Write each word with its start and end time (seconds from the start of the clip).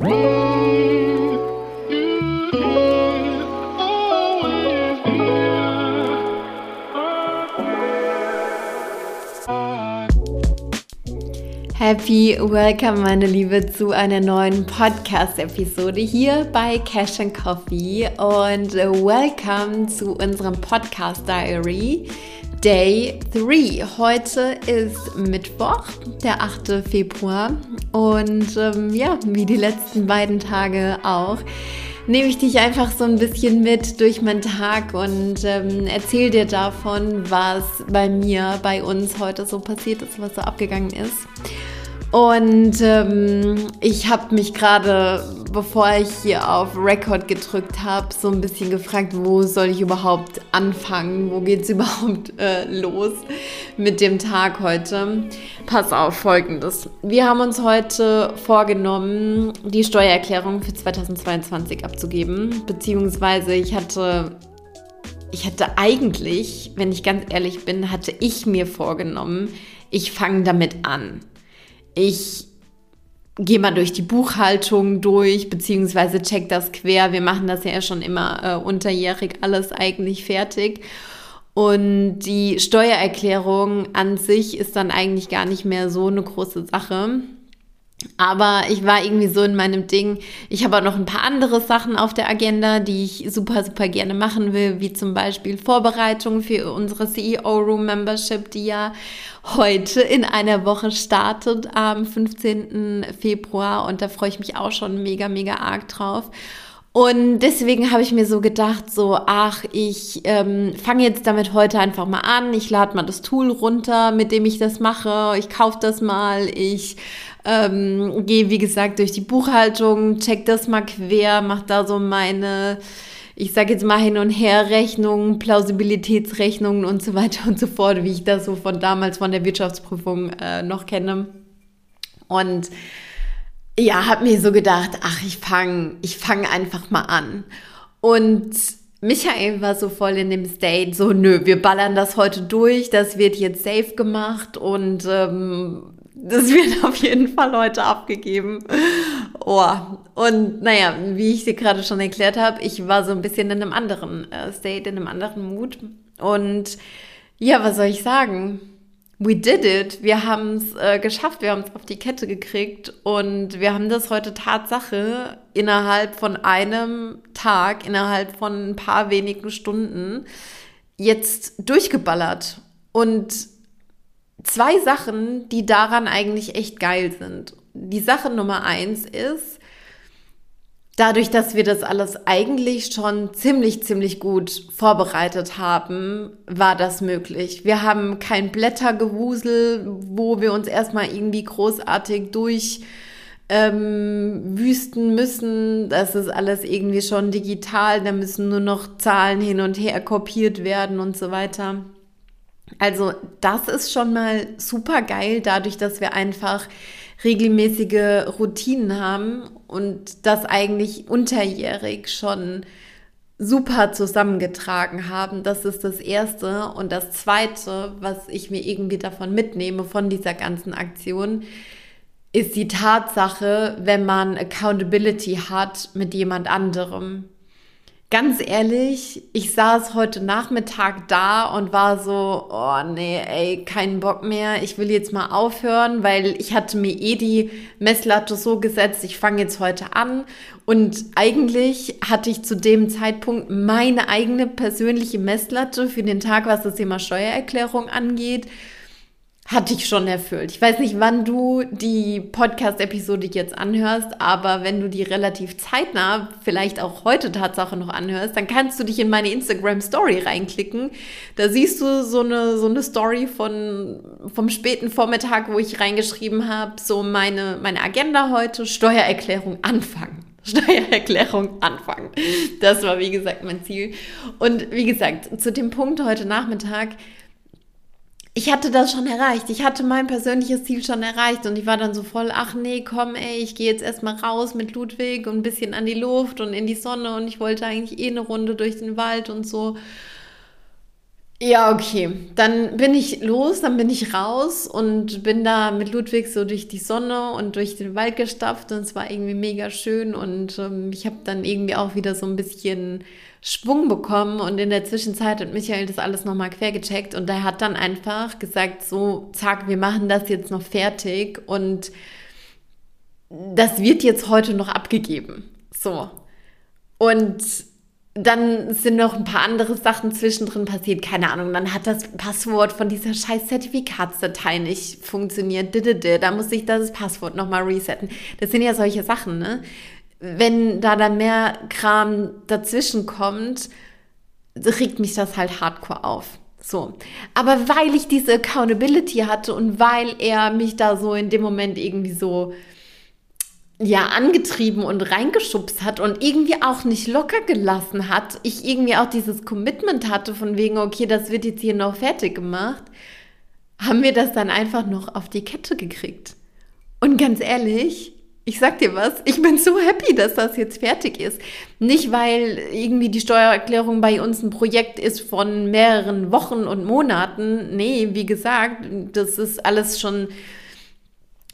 Happy 0.00 0.14
Welcome, 12.40 13.00
meine 13.02 13.26
Liebe, 13.26 13.66
zu 13.66 13.90
einer 13.90 14.20
neuen 14.20 14.64
Podcast-Episode 14.64 16.00
hier 16.00 16.46
bei 16.50 16.78
Cash 16.78 17.20
and 17.20 17.34
Coffee 17.34 18.08
und 18.16 18.72
Welcome 18.72 19.86
zu 19.88 20.14
unserem 20.14 20.58
Podcast 20.62 21.28
Diary 21.28 22.08
Day 22.64 23.20
3. 23.34 23.84
Heute 23.98 24.58
ist 24.66 25.14
Mittwoch, 25.16 25.84
der 26.22 26.40
8. 26.40 26.88
Februar 26.88 27.52
und 27.92 28.56
ähm, 28.56 28.94
ja, 28.94 29.18
wie 29.26 29.46
die 29.46 29.56
letzten 29.56 30.06
beiden 30.06 30.38
Tage 30.38 30.98
auch 31.02 31.38
nehme 32.06 32.28
ich 32.28 32.38
dich 32.38 32.58
einfach 32.58 32.90
so 32.90 33.04
ein 33.04 33.18
bisschen 33.18 33.62
mit 33.62 34.00
durch 34.00 34.20
meinen 34.20 34.40
Tag 34.40 34.94
und 34.94 35.44
ähm, 35.44 35.86
erzähle 35.86 36.30
dir 36.30 36.44
davon, 36.44 37.30
was 37.30 37.62
bei 37.88 38.08
mir, 38.08 38.58
bei 38.62 38.82
uns 38.82 39.18
heute 39.20 39.46
so 39.46 39.60
passiert 39.60 40.02
ist, 40.02 40.20
was 40.20 40.34
so 40.34 40.40
abgegangen 40.40 40.90
ist. 40.90 41.28
Und 42.12 42.80
ähm, 42.80 43.68
ich 43.80 44.08
habe 44.08 44.34
mich 44.34 44.52
gerade, 44.52 45.24
bevor 45.52 45.92
ich 45.96 46.10
hier 46.22 46.52
auf 46.52 46.76
Record 46.76 47.28
gedrückt 47.28 47.84
habe, 47.84 48.08
so 48.12 48.30
ein 48.30 48.40
bisschen 48.40 48.68
gefragt, 48.68 49.12
wo 49.14 49.42
soll 49.42 49.68
ich 49.68 49.80
überhaupt 49.80 50.40
anfangen? 50.50 51.30
Wo 51.30 51.40
geht 51.40 51.62
es 51.62 51.68
überhaupt 51.70 52.32
äh, 52.40 52.64
los 52.64 53.12
mit 53.76 54.00
dem 54.00 54.18
Tag 54.18 54.58
heute? 54.58 55.22
Pass 55.66 55.92
auf, 55.92 56.16
folgendes. 56.16 56.90
Wir 57.02 57.28
haben 57.28 57.40
uns 57.40 57.62
heute 57.62 58.34
vorgenommen, 58.44 59.52
die 59.64 59.84
Steuererklärung 59.84 60.62
für 60.62 60.74
2022 60.74 61.84
abzugeben. 61.84 62.64
Beziehungsweise 62.66 63.54
ich 63.54 63.72
hatte 63.72 64.36
ich 65.32 65.46
hatte 65.46 65.78
eigentlich, 65.78 66.72
wenn 66.74 66.90
ich 66.90 67.04
ganz 67.04 67.32
ehrlich 67.32 67.64
bin, 67.64 67.92
hatte 67.92 68.12
ich 68.18 68.46
mir 68.46 68.66
vorgenommen, 68.66 69.48
ich 69.90 70.10
fange 70.10 70.42
damit 70.42 70.84
an. 70.84 71.20
Ich 72.02 72.46
gehe 73.36 73.58
mal 73.58 73.74
durch 73.74 73.92
die 73.92 74.00
Buchhaltung 74.00 75.02
durch, 75.02 75.50
beziehungsweise 75.50 76.22
check 76.22 76.48
das 76.48 76.72
quer. 76.72 77.12
Wir 77.12 77.20
machen 77.20 77.46
das 77.46 77.64
ja 77.64 77.82
schon 77.82 78.00
immer 78.00 78.40
äh, 78.42 78.64
unterjährig 78.64 79.34
alles 79.42 79.70
eigentlich 79.70 80.24
fertig. 80.24 80.80
Und 81.52 82.20
die 82.20 82.58
Steuererklärung 82.58 83.94
an 83.94 84.16
sich 84.16 84.56
ist 84.56 84.76
dann 84.76 84.90
eigentlich 84.90 85.28
gar 85.28 85.44
nicht 85.44 85.66
mehr 85.66 85.90
so 85.90 86.06
eine 86.06 86.22
große 86.22 86.66
Sache. 86.72 87.20
Aber 88.16 88.62
ich 88.68 88.84
war 88.84 89.04
irgendwie 89.04 89.28
so 89.28 89.42
in 89.42 89.54
meinem 89.54 89.86
Ding. 89.86 90.18
Ich 90.48 90.64
habe 90.64 90.78
auch 90.78 90.82
noch 90.82 90.96
ein 90.96 91.04
paar 91.04 91.22
andere 91.22 91.60
Sachen 91.60 91.96
auf 91.96 92.14
der 92.14 92.28
Agenda, 92.28 92.80
die 92.80 93.04
ich 93.04 93.26
super, 93.30 93.64
super 93.64 93.88
gerne 93.88 94.14
machen 94.14 94.52
will, 94.52 94.80
wie 94.80 94.92
zum 94.92 95.14
Beispiel 95.14 95.58
Vorbereitungen 95.58 96.42
für 96.42 96.72
unsere 96.72 97.10
CEO 97.10 97.58
Room 97.58 97.86
Membership, 97.86 98.50
die 98.50 98.66
ja 98.66 98.92
heute 99.56 100.00
in 100.00 100.24
einer 100.24 100.64
Woche 100.64 100.90
startet 100.90 101.74
am 101.74 102.06
15. 102.06 103.06
Februar. 103.18 103.86
Und 103.86 104.02
da 104.02 104.08
freue 104.08 104.30
ich 104.30 104.38
mich 104.38 104.56
auch 104.56 104.72
schon 104.72 105.02
mega, 105.02 105.28
mega 105.28 105.54
arg 105.54 105.88
drauf. 105.88 106.30
Und 106.92 107.38
deswegen 107.38 107.92
habe 107.92 108.02
ich 108.02 108.10
mir 108.10 108.26
so 108.26 108.40
gedacht, 108.40 108.92
so, 108.92 109.16
ach, 109.26 109.64
ich 109.72 110.22
ähm, 110.24 110.74
fange 110.74 111.04
jetzt 111.04 111.24
damit 111.24 111.52
heute 111.52 111.78
einfach 111.78 112.04
mal 112.06 112.20
an. 112.20 112.52
Ich 112.52 112.68
lade 112.68 112.96
mal 112.96 113.04
das 113.04 113.22
Tool 113.22 113.52
runter, 113.52 114.10
mit 114.10 114.32
dem 114.32 114.44
ich 114.44 114.58
das 114.58 114.80
mache. 114.80 115.38
Ich 115.38 115.48
kaufe 115.48 115.78
das 115.80 116.00
mal. 116.00 116.48
Ich 116.52 116.96
ähm, 117.44 118.26
gehe, 118.26 118.50
wie 118.50 118.58
gesagt, 118.58 118.98
durch 118.98 119.12
die 119.12 119.20
Buchhaltung, 119.20 120.18
check 120.18 120.46
das 120.46 120.66
mal 120.66 120.82
quer, 120.82 121.42
mache 121.42 121.64
da 121.66 121.86
so 121.86 122.00
meine, 122.00 122.78
ich 123.36 123.52
sage 123.52 123.72
jetzt 123.72 123.84
mal 123.84 123.98
hin 124.00 124.18
und 124.18 124.30
her 124.30 124.68
Rechnungen, 124.68 125.38
Plausibilitätsrechnungen 125.38 126.84
und 126.84 127.04
so 127.04 127.14
weiter 127.14 127.48
und 127.48 127.58
so 127.58 127.68
fort, 127.68 128.02
wie 128.02 128.10
ich 128.10 128.24
das 128.24 128.44
so 128.44 128.56
von 128.56 128.80
damals 128.80 129.18
von 129.18 129.30
der 129.30 129.44
Wirtschaftsprüfung 129.44 130.30
äh, 130.40 130.64
noch 130.64 130.86
kenne. 130.86 131.28
Und 132.26 132.68
ja, 133.78 134.06
habe 134.06 134.24
mir 134.24 134.40
so 134.40 134.52
gedacht, 134.52 134.90
ach, 135.02 135.22
ich 135.24 135.38
fange 135.38 135.96
ich 136.02 136.18
fang 136.18 136.46
einfach 136.46 136.90
mal 136.90 137.02
an. 137.02 137.44
Und 138.00 138.54
Michael 139.00 139.62
war 139.62 139.74
so 139.74 139.88
voll 139.88 140.12
in 140.12 140.30
dem 140.30 140.44
State, 140.44 140.94
so 140.94 141.12
nö, 141.12 141.40
wir 141.44 141.60
ballern 141.60 141.94
das 141.94 142.16
heute 142.16 142.42
durch, 142.42 142.90
das 142.90 143.16
wird 143.16 143.36
jetzt 143.36 143.64
safe 143.64 143.94
gemacht 143.96 144.58
und 144.58 145.06
ähm, 145.08 145.94
das 146.14 146.48
wird 146.52 146.84
auf 146.84 146.96
jeden 146.96 147.28
Fall 147.28 147.56
heute 147.56 147.82
abgegeben. 147.82 148.58
Oh. 149.44 149.72
Und 150.14 150.62
naja, 150.62 150.94
wie 151.14 151.32
ich 151.32 151.44
sie 151.44 151.56
gerade 151.56 151.82
schon 151.82 152.00
erklärt 152.00 152.36
habe, 152.36 152.60
ich 152.62 152.86
war 152.86 153.04
so 153.04 153.12
ein 153.12 153.22
bisschen 153.22 153.50
in 153.50 153.62
einem 153.62 153.72
anderen 153.72 154.30
äh, 154.30 154.52
State, 154.52 154.88
in 154.88 154.96
einem 154.96 155.06
anderen 155.06 155.54
Mood. 155.54 155.78
Und 156.20 156.76
ja, 157.38 157.64
was 157.64 157.76
soll 157.76 157.86
ich 157.86 158.02
sagen? 158.02 158.60
We 159.22 159.36
did 159.36 159.66
it. 159.66 160.02
Wir 160.02 160.24
haben 160.24 160.56
es 160.56 160.74
äh, 160.76 160.98
geschafft, 160.98 161.42
wir 161.42 161.50
haben 161.50 161.60
es 161.60 161.74
auf 161.74 161.84
die 161.84 161.98
Kette 161.98 162.26
gekriegt 162.26 162.90
und 163.02 163.60
wir 163.60 163.74
haben 163.74 163.90
das 163.90 164.08
heute 164.08 164.32
Tatsache 164.32 165.36
innerhalb 165.52 166.18
von 166.18 166.36
einem 166.36 167.18
Tag, 167.34 167.86
innerhalb 167.86 168.38
von 168.38 168.70
ein 168.70 168.76
paar 168.76 169.10
wenigen 169.10 169.50
Stunden 169.50 170.24
jetzt 170.96 171.52
durchgeballert. 171.58 172.62
Und 172.92 173.34
zwei 174.42 174.80
Sachen, 174.80 175.50
die 175.50 175.66
daran 175.66 176.08
eigentlich 176.08 176.54
echt 176.54 176.80
geil 176.80 177.12
sind. 177.12 177.52
Die 177.74 178.00
Sache 178.00 178.30
Nummer 178.30 178.64
eins 178.64 179.04
ist, 179.04 179.59
dadurch, 181.00 181.30
dass 181.30 181.54
wir 181.54 181.64
das 181.64 181.82
alles 181.82 182.26
eigentlich 182.26 182.92
schon 182.92 183.32
ziemlich, 183.32 183.82
ziemlich 183.82 184.20
gut 184.20 184.66
vorbereitet 184.76 185.56
haben, 185.56 186.32
war 186.46 186.76
das 186.76 187.00
möglich. 187.00 187.64
Wir 187.64 187.82
haben 187.82 188.18
kein 188.18 188.52
Blättergewusel, 188.52 189.86
wo 189.86 190.40
wir 190.40 190.52
uns 190.52 190.68
erstmal 190.68 191.06
irgendwie 191.06 191.44
großartig 191.44 192.32
durch 192.32 192.82
ähm, 193.48 194.54
müssen. 194.54 195.88
Das 195.88 196.14
ist 196.14 196.28
alles 196.28 196.64
irgendwie 196.64 197.02
schon 197.02 197.30
digital. 197.30 198.02
Da 198.02 198.12
müssen 198.12 198.50
nur 198.50 198.60
noch 198.60 198.98
Zahlen 198.98 199.40
hin 199.40 199.60
und 199.60 199.78
her 199.78 200.00
kopiert 200.02 200.64
werden 200.64 201.00
und 201.00 201.16
so 201.16 201.30
weiter. 201.30 201.84
Also 202.78 203.12
das 203.40 203.68
ist 203.68 203.92
schon 203.92 204.12
mal 204.12 204.46
super 204.58 205.02
geil, 205.02 205.40
dadurch, 205.40 205.76
dass 205.76 206.00
wir 206.00 206.12
einfach 206.12 206.68
regelmäßige 207.24 208.26
Routinen 208.38 209.00
haben 209.00 209.50
und 209.66 210.26
das 210.26 210.44
eigentlich 210.44 211.08
unterjährig 211.08 212.08
schon 212.08 212.62
super 213.40 213.92
zusammengetragen 213.92 215.08
haben. 215.08 215.42
Das 215.42 215.64
ist 215.64 215.82
das 215.82 215.98
Erste. 215.98 216.72
Und 216.74 216.92
das 216.92 217.10
Zweite, 217.12 217.94
was 218.00 218.28
ich 218.28 218.50
mir 218.50 218.60
irgendwie 218.60 218.98
davon 218.98 219.34
mitnehme, 219.34 219.84
von 219.84 220.10
dieser 220.10 220.34
ganzen 220.34 220.74
Aktion, 220.74 221.42
ist 222.32 222.54
die 222.54 222.68
Tatsache, 222.68 223.76
wenn 223.80 224.04
man 224.04 224.36
Accountability 224.36 225.36
hat 225.48 225.90
mit 225.94 226.14
jemand 226.14 226.48
anderem. 226.48 227.24
Ganz 228.12 228.40
ehrlich, 228.44 229.22
ich 229.32 229.52
saß 229.52 229.94
heute 229.94 230.20
Nachmittag 230.20 231.06
da 231.06 231.44
und 231.44 231.72
war 231.72 231.96
so, 231.96 232.48
oh 232.50 232.82
nee, 232.92 233.20
ey, 233.24 233.64
keinen 233.64 234.00
Bock 234.00 234.24
mehr. 234.24 234.64
Ich 234.64 234.78
will 234.78 234.90
jetzt 234.90 235.12
mal 235.12 235.26
aufhören, 235.26 236.02
weil 236.02 236.34
ich 236.40 236.52
hatte 236.52 236.76
mir 236.76 236.90
eh 236.90 237.14
die 237.14 237.50
Messlatte 237.78 238.34
so 238.34 238.58
gesetzt, 238.58 239.04
ich 239.04 239.16
fange 239.16 239.42
jetzt 239.42 239.60
heute 239.60 239.94
an. 239.94 240.24
Und 240.66 241.04
eigentlich 241.14 242.00
hatte 242.04 242.30
ich 242.30 242.42
zu 242.42 242.56
dem 242.56 242.88
Zeitpunkt 242.88 243.48
meine 243.48 244.08
eigene 244.08 244.48
persönliche 244.48 245.20
Messlatte 245.20 245.86
für 245.86 246.02
den 246.02 246.18
Tag, 246.18 246.46
was 246.46 246.64
das 246.64 246.74
Thema 246.74 246.98
Steuererklärung 246.98 247.88
angeht 247.88 248.48
hat 249.50 249.68
dich 249.68 249.88
schon 249.88 250.06
erfüllt. 250.06 250.52
Ich 250.52 250.62
weiß 250.62 250.78
nicht, 250.78 251.00
wann 251.00 251.24
du 251.24 251.64
die 251.64 252.20
Podcast-Episode 252.20 253.28
jetzt 253.32 253.58
anhörst, 253.58 254.20
aber 254.20 254.62
wenn 254.62 254.80
du 254.80 254.88
die 254.88 255.02
relativ 255.02 255.56
zeitnah, 255.58 256.28
vielleicht 256.44 256.80
auch 256.80 257.04
heute 257.04 257.32
Tatsache 257.32 257.76
noch 257.76 257.88
anhörst, 257.88 258.36
dann 258.36 258.46
kannst 258.46 258.78
du 258.78 258.84
dich 258.84 259.00
in 259.00 259.10
meine 259.10 259.32
Instagram-Story 259.32 260.20
reinklicken. 260.20 260.92
Da 261.34 261.48
siehst 261.48 261.80
du 261.80 262.04
so 262.04 262.20
eine, 262.20 262.58
so 262.58 262.68
eine 262.68 262.80
Story 262.84 263.26
von, 263.26 263.98
vom 264.32 264.50
späten 264.50 264.88
Vormittag, 264.88 265.52
wo 265.52 265.58
ich 265.58 265.80
reingeschrieben 265.80 266.48
habe, 266.48 266.74
so 266.80 267.02
meine, 267.02 267.58
meine 267.60 267.82
Agenda 267.82 268.30
heute, 268.30 268.66
Steuererklärung 268.66 269.58
anfangen. 269.62 270.24
Steuererklärung 270.44 271.60
anfangen. 271.60 272.10
Das 272.60 272.84
war, 272.84 273.00
wie 273.00 273.10
gesagt, 273.10 273.42
mein 273.42 273.64
Ziel. 273.64 273.94
Und 274.38 274.70
wie 274.70 274.86
gesagt, 274.86 275.40
zu 275.40 275.50
dem 275.50 275.70
Punkt 275.70 276.02
heute 276.02 276.24
Nachmittag, 276.24 276.90
ich 278.40 278.50
hatte 278.50 278.70
das 278.70 278.92
schon 278.92 279.06
erreicht. 279.06 279.50
Ich 279.50 279.62
hatte 279.62 279.82
mein 279.82 280.06
persönliches 280.06 280.64
Ziel 280.64 280.82
schon 280.82 281.02
erreicht 281.02 281.44
und 281.44 281.58
ich 281.58 281.66
war 281.66 281.76
dann 281.76 281.92
so 281.92 282.02
voll, 282.02 282.30
ach 282.32 282.54
nee, 282.54 282.82
komm, 282.82 283.14
ey, 283.14 283.36
ich 283.36 283.54
gehe 283.54 283.70
jetzt 283.70 283.82
erstmal 283.82 284.14
raus 284.14 284.54
mit 284.54 284.72
Ludwig 284.72 285.26
und 285.26 285.36
ein 285.36 285.42
bisschen 285.42 285.74
an 285.74 285.84
die 285.84 285.92
Luft 285.92 286.40
und 286.40 286.54
in 286.54 286.66
die 286.66 286.74
Sonne 286.74 287.16
und 287.16 287.28
ich 287.28 287.38
wollte 287.38 287.66
eigentlich 287.66 287.98
eh 287.98 288.08
eine 288.08 288.20
Runde 288.20 288.54
durch 288.54 288.78
den 288.78 288.96
Wald 288.96 289.28
und 289.28 289.46
so. 289.46 289.76
Ja, 291.42 291.72
okay. 291.72 292.10
Dann 292.34 292.76
bin 292.76 292.92
ich 292.94 293.22
los, 293.22 293.62
dann 293.62 293.78
bin 293.78 293.88
ich 293.88 294.12
raus 294.12 294.66
und 294.66 295.22
bin 295.22 295.42
da 295.42 295.70
mit 295.70 295.90
Ludwig 295.90 296.28
so 296.28 296.44
durch 296.44 296.68
die 296.68 296.78
Sonne 296.78 297.32
und 297.32 297.56
durch 297.56 297.76
den 297.76 297.94
Wald 297.94 298.16
gestapft 298.16 298.70
und 298.72 298.80
es 298.80 298.94
war 298.94 299.10
irgendwie 299.10 299.32
mega 299.32 299.70
schön 299.70 300.14
und 300.14 300.58
ähm, 300.58 300.90
ich 300.92 301.06
habe 301.06 301.16
dann 301.24 301.46
irgendwie 301.46 301.76
auch 301.76 301.94
wieder 301.94 302.14
so 302.14 302.26
ein 302.26 302.36
bisschen 302.36 303.04
Schwung 303.40 303.88
bekommen 303.88 304.38
und 304.40 304.58
in 304.58 304.68
der 304.68 304.84
Zwischenzeit 304.84 305.40
hat 305.40 305.54
Michael 305.54 305.86
das 305.86 305.98
alles 305.98 306.26
nochmal 306.26 306.50
quer 306.50 306.72
gecheckt 306.72 307.14
und 307.14 307.30
er 307.30 307.42
hat 307.42 307.62
dann 307.62 307.74
einfach 307.74 308.38
gesagt, 308.38 308.84
so, 308.84 309.30
zack, 309.32 309.66
wir 309.66 309.78
machen 309.78 310.10
das 310.10 310.28
jetzt 310.28 310.50
noch 310.50 310.60
fertig 310.62 311.40
und 311.46 311.90
das 313.30 313.80
wird 313.80 314.02
jetzt 314.02 314.28
heute 314.28 314.52
noch 314.52 314.68
abgegeben. 314.68 315.44
So. 315.74 316.10
Und 316.98 317.42
dann 318.14 318.74
sind 318.74 318.96
noch 318.96 319.14
ein 319.14 319.24
paar 319.24 319.42
andere 319.42 319.76
Sachen 319.76 320.12
zwischendrin 320.12 320.64
passiert. 320.64 321.00
Keine 321.00 321.30
Ahnung, 321.30 321.52
dann 321.52 321.72
hat 321.72 321.86
das 321.86 322.08
Passwort 322.08 322.72
von 322.72 322.88
dieser 322.88 323.14
scheiß 323.14 323.46
Zertifikatsdatei 323.46 324.58
nicht 324.58 325.04
funktioniert. 325.04 325.74
Da 326.20 326.30
muss 326.32 326.50
ich 326.50 326.66
das 326.66 326.92
Passwort 326.92 327.36
nochmal 327.36 327.62
resetten. 327.62 328.08
Das 328.40 328.50
sind 328.50 328.62
ja 328.62 328.74
solche 328.74 329.04
Sachen, 329.04 329.38
ne? 329.38 329.62
Wenn 330.18 330.80
da 330.80 330.96
dann 330.96 331.16
mehr 331.16 331.56
Kram 331.68 332.30
dazwischen 332.46 333.06
kommt, 333.06 333.70
regt 334.56 334.98
mich 334.98 335.14
das 335.14 335.36
halt 335.36 335.60
hardcore 335.60 336.04
auf. 336.04 336.26
So. 336.62 336.94
Aber 337.32 337.68
weil 337.68 337.94
ich 337.94 338.06
diese 338.06 338.34
Accountability 338.34 339.20
hatte 339.20 339.54
und 339.54 339.78
weil 339.78 340.14
er 340.18 340.50
mich 340.50 340.76
da 340.76 340.96
so 340.96 341.14
in 341.14 341.30
dem 341.30 341.40
Moment 341.42 341.78
irgendwie 341.78 342.12
so 342.12 342.52
ja 343.82 344.08
angetrieben 344.08 344.84
und 344.84 345.10
reingeschubst 345.10 345.82
hat 345.82 346.00
und 346.00 346.22
irgendwie 346.22 346.62
auch 346.62 346.84
nicht 346.84 347.08
locker 347.08 347.40
gelassen 347.46 348.08
hat, 348.10 348.38
ich 348.42 348.64
irgendwie 348.64 348.96
auch 348.96 349.08
dieses 349.08 349.44
Commitment 349.44 350.10
hatte 350.10 350.34
von 350.34 350.58
wegen, 350.58 350.76
okay, 350.76 351.06
das 351.06 351.30
wird 351.30 351.46
jetzt 351.46 351.62
hier 351.62 351.74
noch 351.74 351.96
fertig 351.96 352.34
gemacht, 352.34 352.84
haben 353.78 354.02
wir 354.02 354.12
das 354.12 354.32
dann 354.32 354.50
einfach 354.50 354.86
noch 354.86 355.14
auf 355.14 355.30
die 355.30 355.44
Kette 355.44 355.76
gekriegt. 355.76 356.36
Und 357.00 357.16
ganz 357.16 357.40
ehrlich, 357.40 358.12
ich 358.44 358.58
sag 358.58 358.78
dir 358.80 358.94
was, 358.94 359.14
ich 359.24 359.40
bin 359.40 359.56
so 359.56 359.78
happy, 359.78 360.14
dass 360.14 360.34
das 360.34 360.58
jetzt 360.58 360.80
fertig 360.80 361.18
ist. 361.18 361.40
Nicht, 361.78 362.12
weil 362.12 362.58
irgendwie 362.72 363.08
die 363.08 363.20
Steuererklärung 363.20 364.02
bei 364.02 364.20
uns 364.20 364.42
ein 364.42 364.50
Projekt 364.50 364.98
ist 364.98 365.20
von 365.20 365.70
mehreren 365.70 366.32
Wochen 366.32 366.64
und 366.64 366.84
Monaten. 366.84 367.76
Nee, 367.76 368.10
wie 368.12 368.26
gesagt, 368.26 368.84
das 369.12 369.38
ist 369.38 369.64
alles 369.64 370.00
schon 370.00 370.28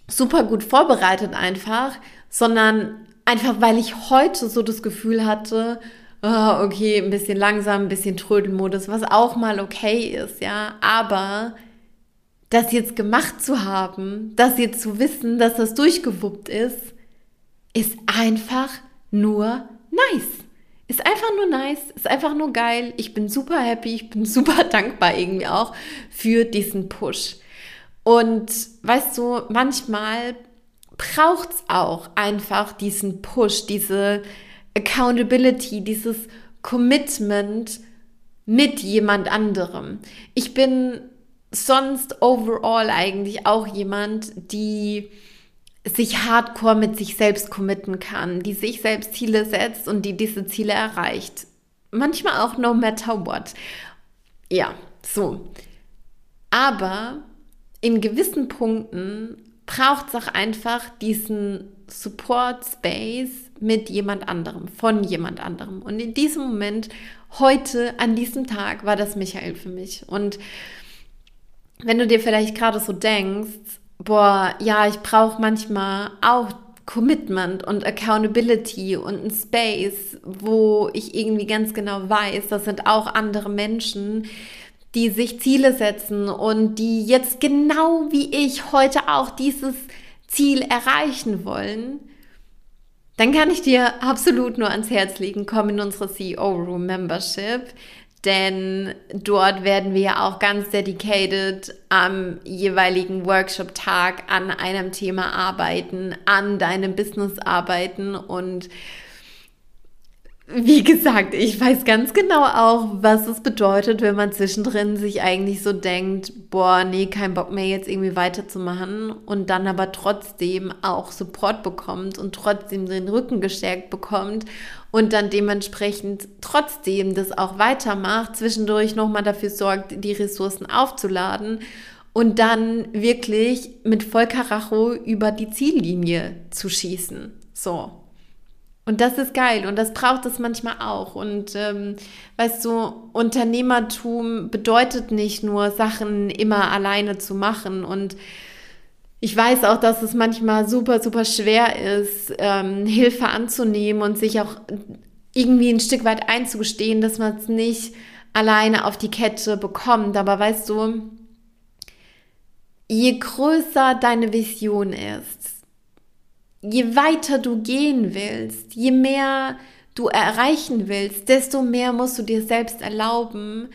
super 0.09 0.45
gut 0.45 0.63
vorbereitet 0.63 1.35
einfach, 1.35 1.97
sondern 2.29 3.07
einfach, 3.25 3.61
weil 3.61 3.79
ich 3.79 4.11
heute 4.11 4.49
so 4.49 4.63
das 4.63 4.83
Gefühl 4.83 5.25
hatte, 5.27 5.81
oh, 6.23 6.65
okay, 6.65 6.99
ein 6.99 7.11
bisschen 7.11 7.37
langsam, 7.37 7.83
ein 7.83 7.89
bisschen 7.89 8.17
Trödelmodus, 8.17 8.89
was 8.89 9.03
auch 9.03 9.37
mal 9.37 9.61
okay 9.61 10.17
ist, 10.17 10.41
ja, 10.41 10.75
aber 10.81 11.55
das 12.51 12.73
jetzt 12.73 12.97
gemacht 12.97 13.43
zu 13.43 13.65
haben, 13.65 14.33
das 14.37 14.59
jetzt 14.59 14.81
zu 14.81 14.99
wissen, 14.99 15.39
dass 15.39 15.57
das 15.57 15.75
durchgewuppt 15.75 16.49
ist, 16.49 16.95
ist 17.75 17.97
einfach 18.07 18.71
nur 19.11 19.69
nice. 19.91 20.29
Ist 20.89 21.05
einfach 21.05 21.31
nur 21.37 21.47
nice, 21.47 21.81
ist 21.97 22.07
einfach 22.07 22.35
nur 22.35 22.53
geil. 22.53 22.95
Ich 22.97 23.13
bin 23.13 23.29
super 23.29 23.59
happy, 23.59 23.95
ich 23.95 24.11
bin 24.11 24.25
super 24.27 24.65
dankbar 24.65 25.17
irgendwie 25.17 25.49
auch 25.49 25.75
für 26.11 26.45
diesen 26.45 26.89
Push. 26.89 27.37
Und 28.05 28.53
weißt 28.83 29.19
du, 29.19 29.41
manchmal 29.49 30.37
braucht 30.99 31.51
es 31.51 31.65
auch 31.69 32.11
einfach 32.15 32.73
diesen 32.73 33.23
Push, 33.23 33.67
diese 33.67 34.23
Accountability, 34.75 35.83
dieses 35.83 36.29
Commitment 36.63 37.81
mit 38.45 38.81
jemand 38.81 39.31
anderem. 39.31 39.99
Ich 40.35 40.55
bin 40.55 41.01
sonst 41.51 42.23
overall 42.23 42.91
eigentlich 42.91 43.47
auch 43.47 43.67
jemand, 43.67 44.33
die 44.53 45.11
sich 45.85 46.25
hardcore 46.25 46.75
mit 46.75 46.97
sich 46.97 47.17
selbst 47.17 47.51
committen 47.51 47.99
kann, 48.01 48.43
die 48.43 48.55
sich 48.55 48.81
selbst 48.81 49.15
Ziele 49.15 49.45
setzt 49.45 49.87
und 49.89 50.03
die 50.03 50.17
diese 50.17 50.47
Ziele 50.47 50.73
erreicht. 50.73 51.47
Manchmal 51.91 52.41
auch 52.41 52.59
no 52.59 52.75
matter 52.75 53.25
what. 53.25 53.55
Ja, 54.51 54.75
so. 55.03 55.53
Aber 56.51 57.23
in 57.81 58.01
gewissen 58.01 58.49
Punkten 58.49 59.37
braucht 59.67 60.09
es 60.09 60.15
auch 60.15 60.29
einfach 60.33 60.83
diesen 61.01 61.73
Support 61.89 62.65
Space 62.65 63.51
mit 63.61 63.91
jemand 63.91 64.29
anderem, 64.29 64.69
von 64.69 65.05
jemand 65.05 65.41
anderem. 65.41 65.83
Und 65.83 66.01
in 66.01 66.15
diesem 66.15 66.43
Moment, 66.43 66.89
heute, 67.39 67.95
an 67.99 68.15
diesem 68.17 68.47
Tag, 68.47 68.85
war 68.85 68.97
das 68.97 69.17
Michael 69.17 69.55
für 69.55 69.69
mich. 69.69 70.05
Und 70.07 70.39
wenn 71.83 71.99
du 71.99 72.07
dir 72.07 72.21
vielleicht 72.21 72.57
gerade 72.57 72.81
so 72.81 72.93
denkst, 72.93 73.81
boah, 73.99 74.55
ja, 74.61 74.87
ich 74.87 75.01
brauche 75.01 75.41
manchmal 75.41 76.11
auch 76.23 76.51
Commitment 76.87 77.67
und 77.67 77.85
Accountability 77.85 78.97
und 78.97 79.25
ein 79.25 79.31
Space, 79.31 80.19
wo 80.23 80.89
ich 80.93 81.15
irgendwie 81.15 81.47
ganz 81.47 81.75
genau 81.75 82.09
weiß, 82.09 82.47
das 82.49 82.65
sind 82.65 82.87
auch 82.87 83.07
andere 83.07 83.51
Menschen, 83.51 84.27
die 84.97 85.11
sich 85.11 85.41
Ziele 85.41 85.75
setzen 85.75 86.31
und 86.31 86.77
die 86.77 87.05
jetzt 87.05 87.39
genau 87.39 88.09
wie 88.11 88.35
ich 88.35 88.73
heute 88.73 89.09
auch 89.09 89.29
dieses 89.31 89.75
Ziel 90.27 90.63
erreichen 90.63 91.45
wollen, 91.45 92.01
dann 93.19 93.33
kann 93.33 93.51
ich 93.51 93.61
dir 93.61 94.03
absolut 94.03 94.57
nur 94.57 94.71
ans 94.71 94.91
Herz 94.91 95.19
legen, 95.19 95.45
komm 95.45 95.69
in 95.69 95.81
unsere 95.81 96.11
CEO 96.11 96.51
Room 96.51 96.87
Membership, 96.87 97.63
denn 98.25 98.95
dort 99.13 99.65
werden 99.65 99.93
wir 99.93 100.23
auch 100.23 100.39
ganz 100.39 100.71
dedicated 100.71 101.75
am 101.91 102.41
jeweiligen 102.45 103.27
Workshop-Tag 103.27 104.25
an 104.29 104.51
einem 104.51 104.93
Thema 104.93 105.33
arbeiten, 105.33 106.15
an 106.25 106.59
deinem 106.59 106.97
Business 106.97 107.39
arbeiten 107.39 108.15
und 108.15 108.71
wie 110.49 110.85
gesagt, 110.85 111.35
ich 111.35 111.61
weiß 111.61 111.85
ganz 111.85 112.15
genau 112.15 112.45
auch, 112.45 113.03
was 113.03 113.27
es 113.27 113.41
bedeutet, 113.41 114.01
wenn 114.01 114.15
man 114.15 114.31
zwischendrin 114.31 114.97
sich 114.97 115.21
eigentlich 115.21 115.61
so 115.61 115.73
denkt, 115.73 116.51
boah, 116.51 116.85
nee, 116.85 117.07
kein 117.07 117.35
Bock 117.35 117.51
mehr 117.51 117.67
jetzt 117.67 117.89
irgendwie 117.89 118.15
weiterzumachen 118.15 119.11
und 119.11 119.51
dann 119.51 119.67
aber 119.67 119.91
trotzdem 119.91 120.73
auch 120.83 121.11
Support 121.11 121.65
bekommt 121.65 122.17
und 122.19 122.33
trotzdem 122.33 122.87
den 122.87 123.09
Rücken 123.09 123.41
gestärkt 123.41 123.91
bekommt 123.91 124.45
und 124.93 125.13
dann 125.13 125.31
dementsprechend 125.31 126.29
trotzdem 126.41 127.17
das 127.17 127.37
auch 127.37 127.59
weitermacht, 127.59 128.37
zwischendurch 128.37 128.95
nochmal 128.95 129.25
dafür 129.25 129.51
sorgt, 129.51 130.05
die 130.05 130.13
Ressourcen 130.13 130.67
aufzuladen 130.67 131.59
und 132.13 132.39
dann 132.39 132.87
wirklich 132.93 133.71
mit 133.83 134.05
Vollkaracho 134.05 134.95
über 134.95 135.33
die 135.33 135.51
Ziellinie 135.51 136.37
zu 136.51 136.69
schießen. 136.69 137.33
So, 137.53 137.91
und 138.87 139.01
das 139.01 139.19
ist 139.19 139.35
geil 139.35 139.67
und 139.67 139.77
das 139.77 139.93
braucht 139.93 140.25
es 140.27 140.39
manchmal 140.39 140.77
auch. 140.79 141.17
Und 141.17 141.57
ähm, 141.57 141.97
weißt 142.37 142.65
du, 142.65 142.93
Unternehmertum 143.13 144.49
bedeutet 144.49 145.11
nicht 145.11 145.43
nur 145.43 145.73
Sachen 145.73 146.31
immer 146.31 146.71
alleine 146.71 147.19
zu 147.19 147.35
machen. 147.35 147.85
Und 147.85 148.17
ich 149.19 149.37
weiß 149.37 149.65
auch, 149.65 149.81
dass 149.81 150.03
es 150.03 150.15
manchmal 150.15 150.69
super, 150.69 151.03
super 151.03 151.25
schwer 151.25 151.99
ist, 151.99 152.33
ähm, 152.39 152.87
Hilfe 152.87 153.27
anzunehmen 153.27 154.03
und 154.03 154.19
sich 154.19 154.41
auch 154.41 154.55
irgendwie 155.35 155.71
ein 155.71 155.81
Stück 155.81 156.05
weit 156.05 156.29
einzugestehen, 156.29 157.01
dass 157.01 157.19
man 157.19 157.37
es 157.39 157.49
nicht 157.49 157.93
alleine 158.35 158.85
auf 158.85 158.97
die 158.97 159.11
Kette 159.11 159.57
bekommt. 159.57 160.17
Aber 160.17 160.39
weißt 160.39 160.69
du, 160.69 161.11
je 162.87 163.19
größer 163.19 163.97
deine 164.01 164.33
Vision 164.33 164.93
ist, 164.93 165.56
je 166.71 166.97
weiter 166.97 167.39
du 167.39 167.63
gehen 167.63 168.15
willst, 168.15 168.75
je 168.75 168.91
mehr 168.91 169.57
du 169.95 170.09
erreichen 170.09 170.89
willst, 170.89 171.29
desto 171.29 171.63
mehr 171.63 171.93
musst 171.93 172.19
du 172.19 172.23
dir 172.23 172.43
selbst 172.43 172.83
erlauben, 172.83 173.69